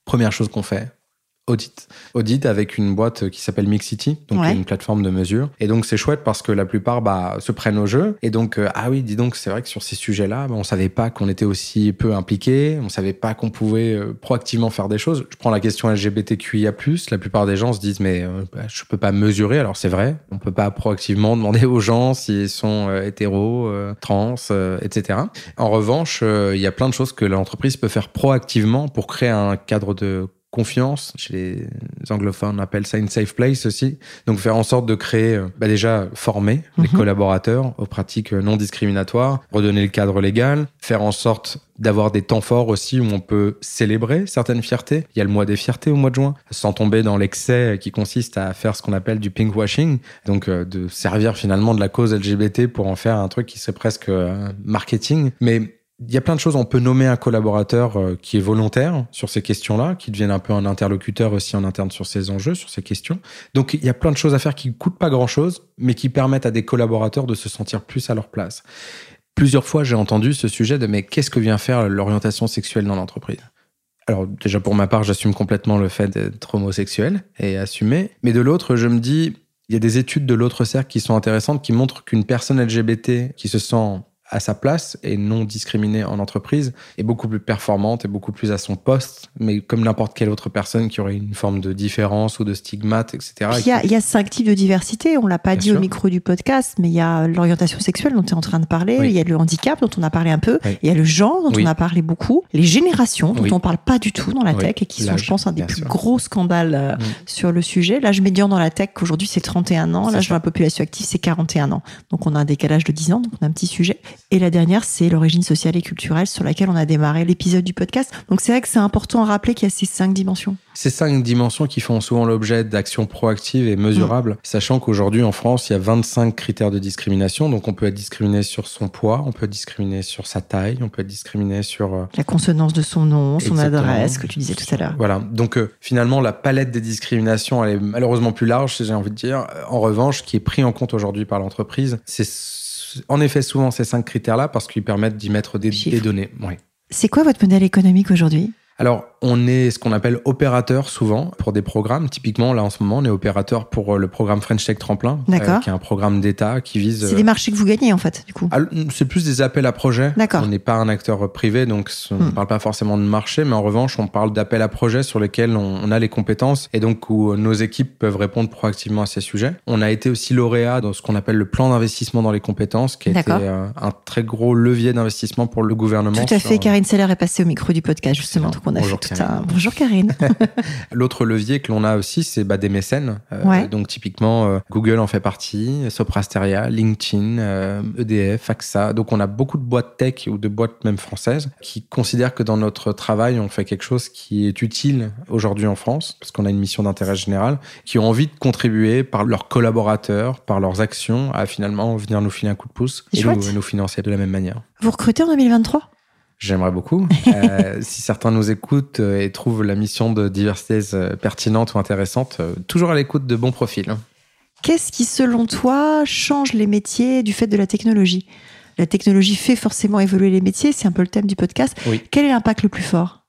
[0.04, 0.92] première chose qu'on fait,
[1.48, 1.90] audit.
[2.14, 5.50] Audit avec une boîte qui s'appelle Mixity, donc une plateforme de mesure.
[5.60, 8.18] Et donc c'est chouette parce que la plupart bah, se prennent au jeu.
[8.22, 10.64] Et donc, euh, ah oui, dis donc, c'est vrai que sur ces sujets-là, bah, on
[10.64, 14.88] savait pas qu'on était aussi peu impliqués, on savait pas qu'on pouvait euh, proactivement faire
[14.88, 15.26] des choses.
[15.30, 16.72] Je prends la question LGBTQIA+,
[17.12, 19.60] la plupart des gens se disent, mais euh, bah, je peux pas mesurer.
[19.60, 24.36] Alors c'est vrai, on peut pas proactivement demander aux gens s'ils sont hétéros, trans,
[24.82, 25.20] etc.
[25.58, 29.30] En revanche, il y a plein de choses que l'entreprise peut faire proactivement pour créer
[29.30, 31.14] un cadre de confiance.
[31.16, 33.98] Chez les anglophones, on appelle ça une safe place aussi.
[34.28, 36.96] Donc faire en sorte de créer, euh, bah déjà former les mhm.
[36.96, 42.22] collaborateurs aux pratiques euh, non discriminatoires, redonner le cadre légal, faire en sorte d'avoir des
[42.22, 45.08] temps forts aussi où on peut célébrer certaines fiertés.
[45.16, 47.80] Il y a le mois des fiertés au mois de juin, sans tomber dans l'excès
[47.82, 51.80] qui consiste à faire ce qu'on appelle du pinkwashing, donc euh, de servir finalement de
[51.80, 54.12] la cause LGBT pour en faire un truc qui serait presque
[54.64, 55.32] marketing.
[55.42, 56.56] Mais il y a plein de choses.
[56.56, 60.40] On peut nommer un collaborateur euh, qui est volontaire sur ces questions-là, qui devienne un
[60.40, 63.20] peu un interlocuteur aussi en interne sur ces enjeux, sur ces questions.
[63.54, 65.94] Donc, il y a plein de choses à faire qui ne coûtent pas grand-chose, mais
[65.94, 68.64] qui permettent à des collaborateurs de se sentir plus à leur place.
[69.36, 72.96] Plusieurs fois, j'ai entendu ce sujet de mais qu'est-ce que vient faire l'orientation sexuelle dans
[72.96, 73.40] l'entreprise?
[74.06, 78.12] Alors déjà pour ma part, j'assume complètement le fait d'être homosexuel et assumer.
[78.22, 79.34] Mais de l'autre, je me dis,
[79.70, 82.62] il y a des études de l'autre cercle qui sont intéressantes, qui montrent qu'une personne
[82.62, 84.02] LGBT qui se sent
[84.34, 88.52] à sa place et non discriminée en entreprise est beaucoup plus performante et beaucoup plus
[88.52, 92.40] à son poste, mais comme n'importe quelle autre personne qui aurait une forme de différence
[92.40, 93.52] ou de stigmate, etc.
[93.60, 96.20] Il y, y, a cinq types de diversité, on l'a pas dit au micro du
[96.20, 99.12] podcast, mais il y a l'orientation sexuelle dont tu es en train de parler, il
[99.12, 101.44] y a le handicap dont on a parlé un peu, il y a le genre
[101.44, 104.54] dont on a parlé beaucoup, les générations dont on parle pas du tout dans la
[104.54, 107.00] tech et qui sont, je pense, un des plus gros scandales euh, mm.
[107.28, 108.00] sur le sujet.
[108.00, 111.20] L'âge médian dans la tech aujourd'hui c'est 31 ans, l'âge de la population active c'est
[111.20, 111.84] 41 ans.
[112.10, 114.00] Donc on a un décalage de 10 ans, donc on a un petit sujet.
[114.32, 117.74] Et la dernière, c'est l'origine sociale et culturelle sur laquelle on a démarré l'épisode du
[117.74, 118.12] podcast.
[118.30, 120.58] Donc c'est vrai que c'est important à rappeler qu'il y a ces cinq dimensions.
[120.74, 124.38] Ces cinq dimensions qui font souvent l'objet d'actions proactives et mesurables, mm.
[124.42, 127.50] sachant qu'aujourd'hui en France, il y a 25 critères de discrimination.
[127.50, 130.80] Donc on peut être discriminé sur son poids, on peut être discriminé sur sa taille,
[130.82, 131.94] on peut être discriminé sur...
[131.94, 134.96] Euh, la consonance de son nom, son adresse, que tu disais tout à l'heure.
[134.98, 135.20] Voilà.
[135.20, 139.12] Donc euh, finalement, la palette des discriminations, elle est malheureusement plus large, si j'ai envie
[139.12, 139.46] de dire.
[139.70, 142.28] En revanche, qui est pris en compte aujourd'hui par l'entreprise, c'est
[143.08, 146.30] en effet souvent ces cinq critères-là parce qu'ils permettent d'y mettre des, des données.
[146.90, 148.52] C'est quoi votre modèle économique aujourd'hui?
[148.80, 152.10] Alors, on est ce qu'on appelle opérateur souvent pour des programmes.
[152.10, 155.20] Typiquement, là en ce moment, on est opérateur pour euh, le programme French Tech Tremplin,
[155.30, 157.08] euh, qui est un programme d'État qui vise.
[157.08, 158.50] C'est des marchés que vous gagnez en fait, du coup.
[158.92, 160.14] C'est plus des appels à projets.
[160.18, 160.42] D'accord.
[160.44, 162.32] On n'est pas un acteur privé, donc on ne hmm.
[162.34, 165.56] parle pas forcément de marché, mais en revanche, on parle d'appels à projets sur lesquels
[165.56, 169.54] on, a les compétences et donc où nos équipes peuvent répondre proactivement à ces sujets.
[169.68, 172.96] On a été aussi lauréat dans ce qu'on appelle le plan d'investissement dans les compétences,
[172.98, 176.26] qui a été euh, un très gros levier d'investissement pour le gouvernement.
[176.26, 176.58] Tout à fait.
[176.58, 180.16] Karine Seller est passée au micro du podcast justement, fait tout un Bonjour Karine.
[180.92, 183.20] L'autre levier que l'on a aussi, c'est bah, des mécènes.
[183.32, 187.38] Euh, donc typiquement, euh, Google en fait partie, Soprasteria, LinkedIn,
[187.98, 188.94] EDF, euh, e AXA.
[188.94, 192.44] Donc on a beaucoup de boîtes tech ou de boîtes même françaises qui considèrent que
[192.44, 196.46] dans notre travail, on fait quelque chose qui est utile aujourd'hui en France, parce qu'on
[196.46, 200.82] a une mission d'intérêt général, qui ont envie de contribuer par leurs collaborateurs, par leurs
[200.82, 204.18] actions, à finalement venir nous filer un coup de pouce et nous financer de la
[204.18, 204.62] même manière.
[204.82, 205.93] Vous recrutez en 2023
[206.40, 207.08] J'aimerais beaucoup.
[207.28, 211.80] Euh, si certains nous écoutent euh, et trouvent la mission de diversité euh, pertinente ou
[211.80, 213.96] intéressante, toujours à l'écoute de bons profils.
[214.62, 218.28] Qu'est-ce qui, selon toi, change les métiers du fait de la technologie?
[218.78, 221.76] La technologie fait forcément évoluer les métiers, c'est un peu le thème du podcast.
[222.12, 223.24] Quel est l'impact le plus fort?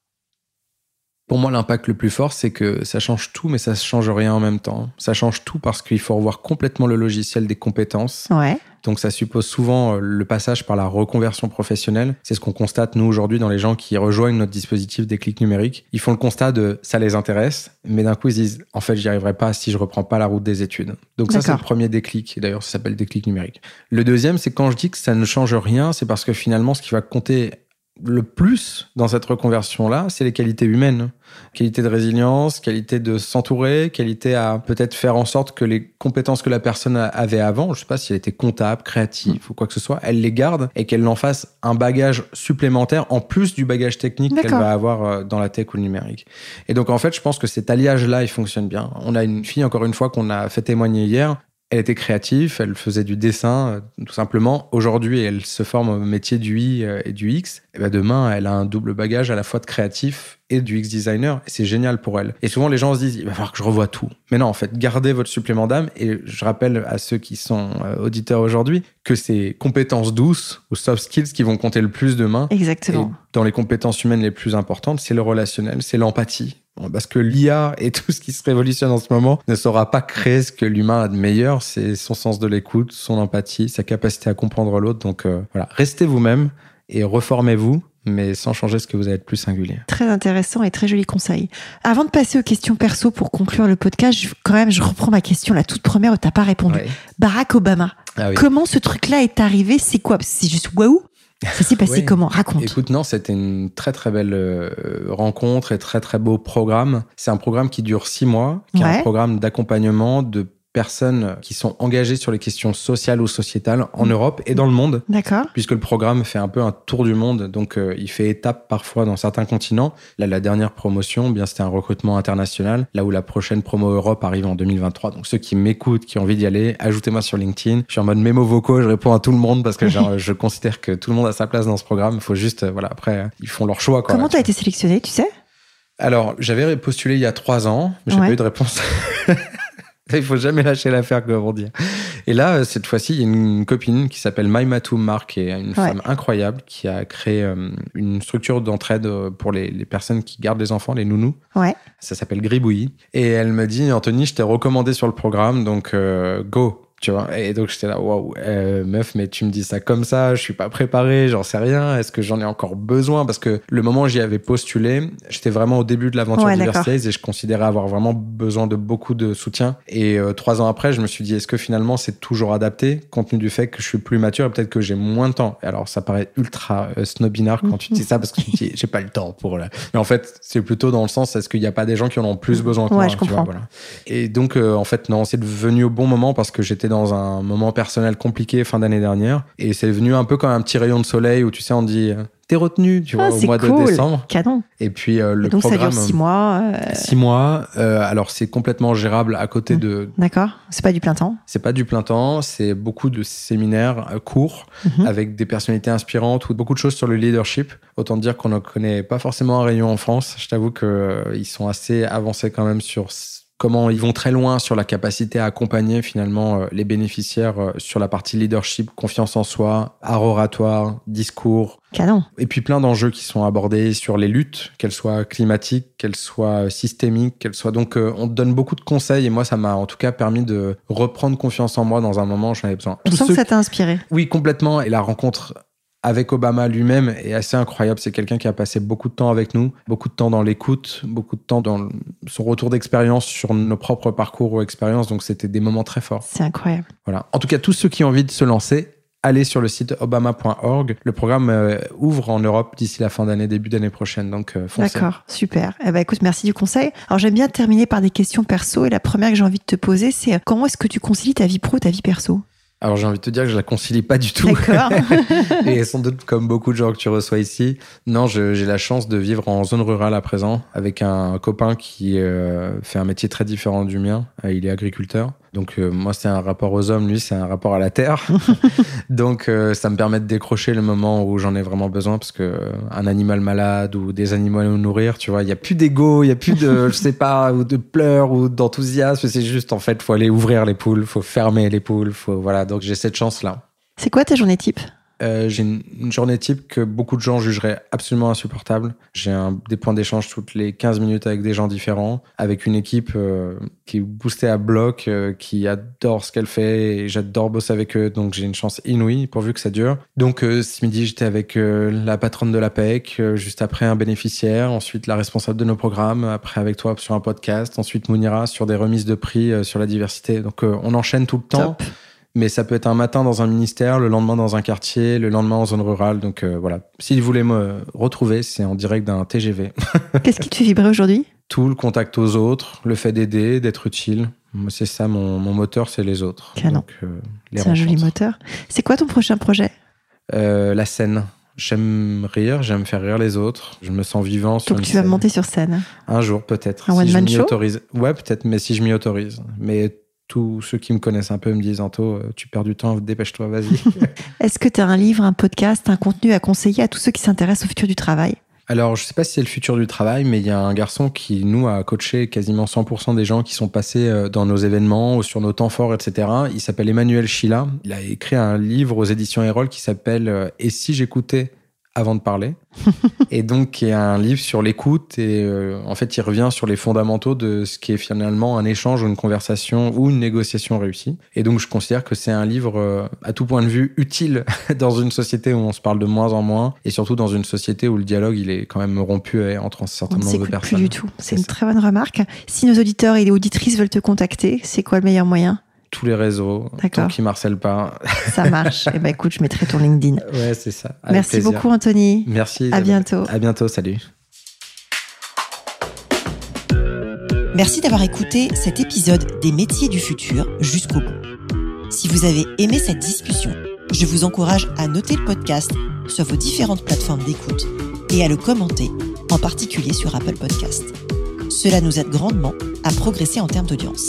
[1.26, 4.10] Pour moi, l'impact le plus fort, c'est que ça change tout, mais ça ne change
[4.10, 4.90] rien en même temps.
[4.98, 8.28] Ça change tout parce qu'il faut revoir complètement le logiciel des compétences.
[8.30, 8.58] Ouais.
[8.85, 12.14] Donc ça suppose souvent euh, le passage par la reconversion professionnelle.
[12.23, 15.40] C'est ce qu'on constate nous aujourd'hui dans les gens qui rejoignent notre dispositif des clics
[15.40, 15.87] numériques.
[15.92, 18.97] Ils font le constat de ça les intéresse, mais d'un coup ils disent en fait
[18.97, 20.94] j'y arriverai pas si je reprends pas la route des études.
[21.16, 22.37] Donc ça c'est le premier déclic.
[22.37, 23.62] Et d'ailleurs ça s'appelle déclic numérique.
[23.90, 26.75] Le deuxième c'est quand je dis que ça ne change rien, c'est parce que finalement
[26.75, 27.53] ce qui va compter
[28.02, 31.11] le plus dans cette reconversion-là, c'est les qualités humaines.
[31.52, 36.42] Qualité de résilience, qualité de s'entourer, qualité à peut-être faire en sorte que les compétences
[36.42, 39.66] que la personne avait avant, je sais pas si elle était comptable, créative ou quoi
[39.66, 43.54] que ce soit, elle les garde et qu'elle en fasse un bagage supplémentaire en plus
[43.54, 46.26] du bagage technique qu'elle va avoir euh, dans la tech ou le numérique.
[46.68, 48.90] Et donc en fait, je pense que cet alliage-là, il fonctionne bien.
[48.96, 51.37] On a une fille, encore une fois, qu'on a fait témoigner hier,
[51.74, 54.68] elle était créative, elle faisait du dessin, euh, tout simplement.
[54.70, 57.62] Aujourd'hui, elle se forme au métier du I euh, et du X.
[57.74, 60.78] Et ben demain, elle a un double bagage à la fois de créatif et du
[60.78, 61.40] X designer.
[61.48, 62.34] Et c'est génial pour elle.
[62.42, 64.08] Et souvent, les gens se disent, il va falloir que je revoie tout.
[64.30, 65.90] Mais non, en fait, gardez votre supplément d'âme.
[65.96, 70.76] Et je rappelle à ceux qui sont euh, auditeurs aujourd'hui que c'est compétences douces ou
[70.76, 72.46] soft skills qui vont compter le plus demain.
[72.50, 73.10] Exactement.
[73.12, 76.56] Et dans les compétences humaines les plus importantes, c'est le relationnel, c'est l'empathie
[76.92, 80.02] parce que l'IA et tout ce qui se révolutionne en ce moment ne saura pas
[80.02, 81.62] créer ce que l'humain a de meilleur.
[81.62, 85.00] C'est son sens de l'écoute, son empathie, sa capacité à comprendre l'autre.
[85.00, 86.50] Donc euh, voilà, restez vous-même
[86.88, 89.80] et reformez-vous mais sans changer ce que vous avez de plus singulier.
[89.87, 91.48] Très intéressant et très joli conseil.
[91.82, 95.20] Avant de passer aux questions perso pour conclure le podcast, quand même, je reprends ma
[95.20, 96.80] question, la toute première où tu n'as pas répondu.
[97.18, 97.94] Barack Obama.
[98.16, 99.78] Ah Comment ce truc-là est arrivé?
[99.78, 100.18] C'est quoi?
[100.20, 101.02] C'est juste waouh?
[101.52, 102.28] Ça s'est passé comment?
[102.28, 102.62] Raconte.
[102.62, 104.70] Écoute, non, c'était une très très belle euh,
[105.09, 107.04] rencontre et très très beau programme.
[107.16, 111.54] C'est un programme qui dure six mois, qui est un programme d'accompagnement de personnes qui
[111.54, 115.02] sont engagées sur les questions sociales ou sociétales en Europe et dans le monde.
[115.08, 115.46] D'accord.
[115.54, 118.68] Puisque le programme fait un peu un tour du monde, donc euh, il fait étape
[118.68, 119.94] parfois dans certains continents.
[120.18, 124.24] Là, la dernière promotion, bien c'était un recrutement international, là où la prochaine promo Europe
[124.24, 125.12] arrive en 2023.
[125.12, 127.84] Donc ceux qui m'écoutent, qui ont envie d'y aller, ajoutez-moi sur LinkedIn.
[127.87, 130.18] Je suis en mode mémo vocaux, je réponds à tout le monde parce que genre,
[130.18, 132.16] je considère que tout le monde a sa place dans ce programme.
[132.16, 134.02] Il faut juste, euh, voilà, après, ils font leur choix.
[134.02, 135.28] Quoi, Comment tu as été sélectionné, tu sais?
[135.98, 138.80] Alors, j'avais postulé il y a trois ans, mais j'ai pas eu de réponse.
[140.12, 141.66] Il faut jamais lâcher l'affaire, comme on dit.
[142.26, 145.40] Et là, euh, cette fois-ci, il y a une copine qui s'appelle Maïmatou Mark, qui
[145.40, 150.22] est une femme incroyable, qui a créé euh, une structure d'entraide euh, pour les, personnes
[150.22, 151.34] qui gardent les enfants, les nounous.
[151.56, 151.74] Ouais.
[152.00, 152.94] Ça s'appelle Gribouillis.
[153.14, 155.94] Et elle me dit, Anthony, je t'ai recommandé sur le programme, donc
[156.50, 157.38] go, tu vois.
[157.38, 160.40] Et donc j'étais là, waouh, euh, meuf, mais tu me dis ça comme ça, je
[160.40, 161.98] suis pas préparé, j'en sais rien.
[161.98, 163.26] Est-ce que j'en ai encore besoin?
[163.26, 166.56] Parce que le moment où j'y avais postulé, j'étais vraiment au début de l'aventure ouais,
[166.56, 169.76] et je considérais avoir vraiment besoin de beaucoup de soutien.
[169.86, 173.00] Et euh, trois ans après, je me suis dit, est-ce que finalement c'est toujours adapté,
[173.10, 175.34] compte tenu du fait que je suis plus mature et peut-être que j'ai moins de
[175.34, 175.58] temps?
[175.60, 178.86] Alors ça paraît ultra euh, snobinard quand tu dis ça parce que tu dis, j'ai
[178.86, 179.68] pas le temps pour là.
[179.92, 182.08] Mais en fait, c'est plutôt dans le sens, est-ce qu'il n'y a pas des gens
[182.08, 183.44] qui en ont plus besoin que moi je comprends.
[183.44, 183.68] voilà.
[184.06, 187.42] Et donc, en fait, non, c'est devenu au bon moment parce que j'étais dans un
[187.42, 189.44] moment personnel compliqué fin d'année dernière.
[189.59, 191.83] Et c'est venu un peu comme un petit rayon de soleil où tu sais, on
[191.83, 194.24] dit euh, t'es retenu, tu vois, ah, au mois de décembre.
[194.28, 194.62] Canon.
[194.80, 195.90] Et puis euh, le donc programme.
[195.90, 196.61] ça dure six mois.
[196.62, 196.78] Euh...
[196.94, 197.66] Six mois.
[197.76, 199.80] Euh, alors c'est complètement gérable à côté mmh.
[199.80, 200.11] de.
[200.18, 200.50] D'accord.
[200.70, 201.37] C'est pas du plein temps.
[201.46, 202.42] C'est pas du plein temps.
[202.42, 205.07] C'est beaucoup de séminaires courts mmh.
[205.07, 207.72] avec des personnalités inspirantes ou beaucoup de choses sur le leadership.
[207.96, 210.37] Autant dire qu'on ne connaît pas forcément un rayon en France.
[210.38, 213.11] Je t'avoue que ils sont assez avancés quand même sur
[213.58, 217.72] comment ils vont très loin sur la capacité à accompagner finalement euh, les bénéficiaires euh,
[217.78, 221.80] sur la partie leadership, confiance en soi, art oratoire, discours.
[221.92, 222.24] Canon.
[222.38, 226.68] Et puis plein d'enjeux qui sont abordés sur les luttes, qu'elles soient climatiques, qu'elles soient
[226.68, 227.70] systémiques, qu'elles soient...
[227.70, 230.10] Donc euh, on te donne beaucoup de conseils et moi ça m'a en tout cas
[230.10, 232.98] permis de reprendre confiance en moi dans un moment où j'en avais besoin.
[233.06, 234.00] On sent que ça t'a inspiré.
[234.10, 234.82] Oui, complètement.
[234.82, 235.54] Et la rencontre
[236.04, 237.98] avec Obama lui-même est assez incroyable.
[237.98, 241.00] C'est quelqu'un qui a passé beaucoup de temps avec nous, beaucoup de temps dans l'écoute,
[241.04, 241.88] beaucoup de temps dans
[242.26, 245.08] son retour d'expérience sur nos propres parcours ou expériences.
[245.08, 246.22] Donc c'était des moments très forts.
[246.22, 246.84] C'est incroyable.
[247.06, 247.26] Voilà.
[247.32, 249.94] En tout cas, tous ceux qui ont envie de se lancer, allez sur le site
[249.98, 250.96] obama.org.
[251.02, 254.30] Le programme euh, ouvre en Europe d'ici la fin d'année, début d'année prochaine.
[254.30, 254.92] Donc, euh, foncez.
[254.92, 255.72] D'accord, super.
[255.82, 256.90] Eh ben, écoute, merci du conseil.
[257.08, 258.84] Alors, j'aime bien terminer par des questions perso.
[258.84, 261.32] Et la première que j'ai envie de te poser, c'est comment est-ce que tu concilies
[261.32, 262.42] ta vie pro et ta vie perso?
[262.85, 264.55] Alors j'ai envie de te dire que je la concilie pas du tout.
[265.66, 269.09] Et sans doute comme beaucoup de gens que tu reçois ici, non, j'ai la chance
[269.09, 273.31] de vivre en zone rurale à présent avec un copain qui euh, fait un métier
[273.31, 274.27] très différent du mien.
[274.44, 275.33] Euh, il est agriculteur.
[275.54, 278.26] Donc euh, moi c'est un rapport aux hommes, lui c'est un rapport à la terre.
[279.08, 282.32] Donc euh, ça me permet de décrocher le moment où j'en ai vraiment besoin parce
[282.32, 285.56] que euh, un animal malade ou des animaux à nourrir, tu vois, il y a
[285.56, 289.28] plus d'ego, il y a plus de je sais pas ou de pleurs ou d'enthousiasme,
[289.28, 292.64] c'est juste en fait faut aller ouvrir les poules, faut fermer les poules, faut voilà.
[292.64, 293.62] Donc j'ai cette chance là.
[293.96, 294.80] C'est quoi ta journée type?
[295.22, 298.94] Euh, j'ai une, une, journée type que beaucoup de gens jugeraient absolument insupportable.
[299.12, 299.35] J'ai
[299.68, 303.55] des points d'échange toutes les 15 minutes avec des gens différents, avec une équipe euh,
[303.87, 307.96] qui est boostée à bloc, euh, qui adore ce qu'elle fait et j'adore bosser avec
[307.96, 308.11] eux.
[308.11, 309.98] Donc j'ai une chance inouïe pourvu que ça dure.
[310.16, 315.07] Donc ce midi, j'étais avec la patronne de la PEC, juste après un bénéficiaire, ensuite
[315.07, 318.77] la responsable de nos programmes, après avec toi sur un podcast, ensuite Mounira sur des
[318.77, 320.40] remises de prix sur la diversité.
[320.40, 321.74] Donc on enchaîne tout le temps.
[321.74, 321.83] Top
[322.35, 325.29] mais ça peut être un matin dans un ministère, le lendemain dans un quartier, le
[325.29, 326.18] lendemain en zone rurale.
[326.18, 329.73] Donc euh, voilà, s'il voulait me retrouver, c'est en direct d'un TGV.
[330.23, 331.27] Qu'est-ce qui te fait vibrer aujourd'hui?
[331.49, 334.31] Tout, le contact aux autres, le fait d'aider, d'être utile.
[334.68, 336.55] C'est ça, mon, mon moteur, c'est les autres.
[336.64, 337.20] Euh,
[337.55, 338.38] c'est un joli moteur.
[338.68, 339.70] C'est quoi ton prochain projet?
[340.33, 341.25] Euh, La scène.
[341.57, 343.79] J'aime rire, j'aime faire rire les autres.
[343.83, 344.59] Je me sens vivant.
[344.68, 346.90] Donc tu vas monter sur scène Un jour peut-être.
[346.90, 347.42] Un si one man show?
[347.42, 347.81] autorise.
[347.94, 349.40] Ouais, peut-être, mais si je m'y autorise.
[349.59, 349.97] Mais
[350.28, 353.48] tous ceux qui me connaissent un peu me disent Anto, tu perds du temps, dépêche-toi,
[353.48, 353.78] vas-y.
[354.40, 357.12] Est-ce que tu as un livre, un podcast, un contenu à conseiller à tous ceux
[357.12, 358.37] qui s'intéressent au futur du travail?
[358.66, 360.72] Alors, je sais pas si c'est le futur du travail, mais il y a un
[360.72, 364.56] garçon qui, nous, a coaché quasiment 100% des gens qui sont passés euh, dans nos
[364.56, 366.28] événements ou sur nos temps forts, etc.
[366.50, 367.66] Il s'appelle Emmanuel Chila.
[367.84, 371.52] Il a écrit un livre aux éditions Erol qui s'appelle euh, Et si j'écoutais
[371.94, 372.57] avant de parler.
[373.30, 375.18] et donc, qui est un livre sur l'écoute.
[375.18, 378.64] Et euh, en fait, il revient sur les fondamentaux de ce qui est finalement un
[378.64, 381.16] échange ou une conversation ou une négociation réussie.
[381.35, 384.44] Et donc, je considère que c'est un livre, euh, à tout point de vue, utile
[384.78, 386.74] dans une société où on se parle de moins en moins.
[386.85, 389.87] Et surtout dans une société où le dialogue, il est quand même rompu entre un
[389.87, 390.78] certain nombre de personnes.
[390.78, 391.09] plus du tout.
[391.18, 392.22] C'est une très bonne remarque.
[392.46, 395.61] Si nos auditeurs et les auditrices veulent te contacter, c'est quoi le meilleur moyen?
[395.94, 397.98] Tous les réseaux, tant qu'ils marcellent pas.
[398.33, 398.88] Ça marche.
[398.94, 400.16] eh ben écoute, je mettrai ton LinkedIn.
[400.33, 400.96] Ouais, c'est ça.
[401.02, 401.52] Avec Merci plaisir.
[401.52, 402.24] beaucoup, Anthony.
[402.26, 402.70] Merci.
[402.72, 403.24] À bientôt.
[403.28, 403.68] À bientôt.
[403.68, 403.98] Salut.
[407.54, 411.90] Merci d'avoir écouté cet épisode des métiers du futur jusqu'au bout.
[411.90, 413.52] Si vous avez aimé cette discussion,
[413.92, 415.70] je vous encourage à noter le podcast
[416.09, 417.64] sur vos différentes plateformes d'écoute
[418.11, 418.90] et à le commenter,
[419.30, 420.83] en particulier sur Apple Podcast.
[421.50, 424.09] Cela nous aide grandement à progresser en termes d'audience.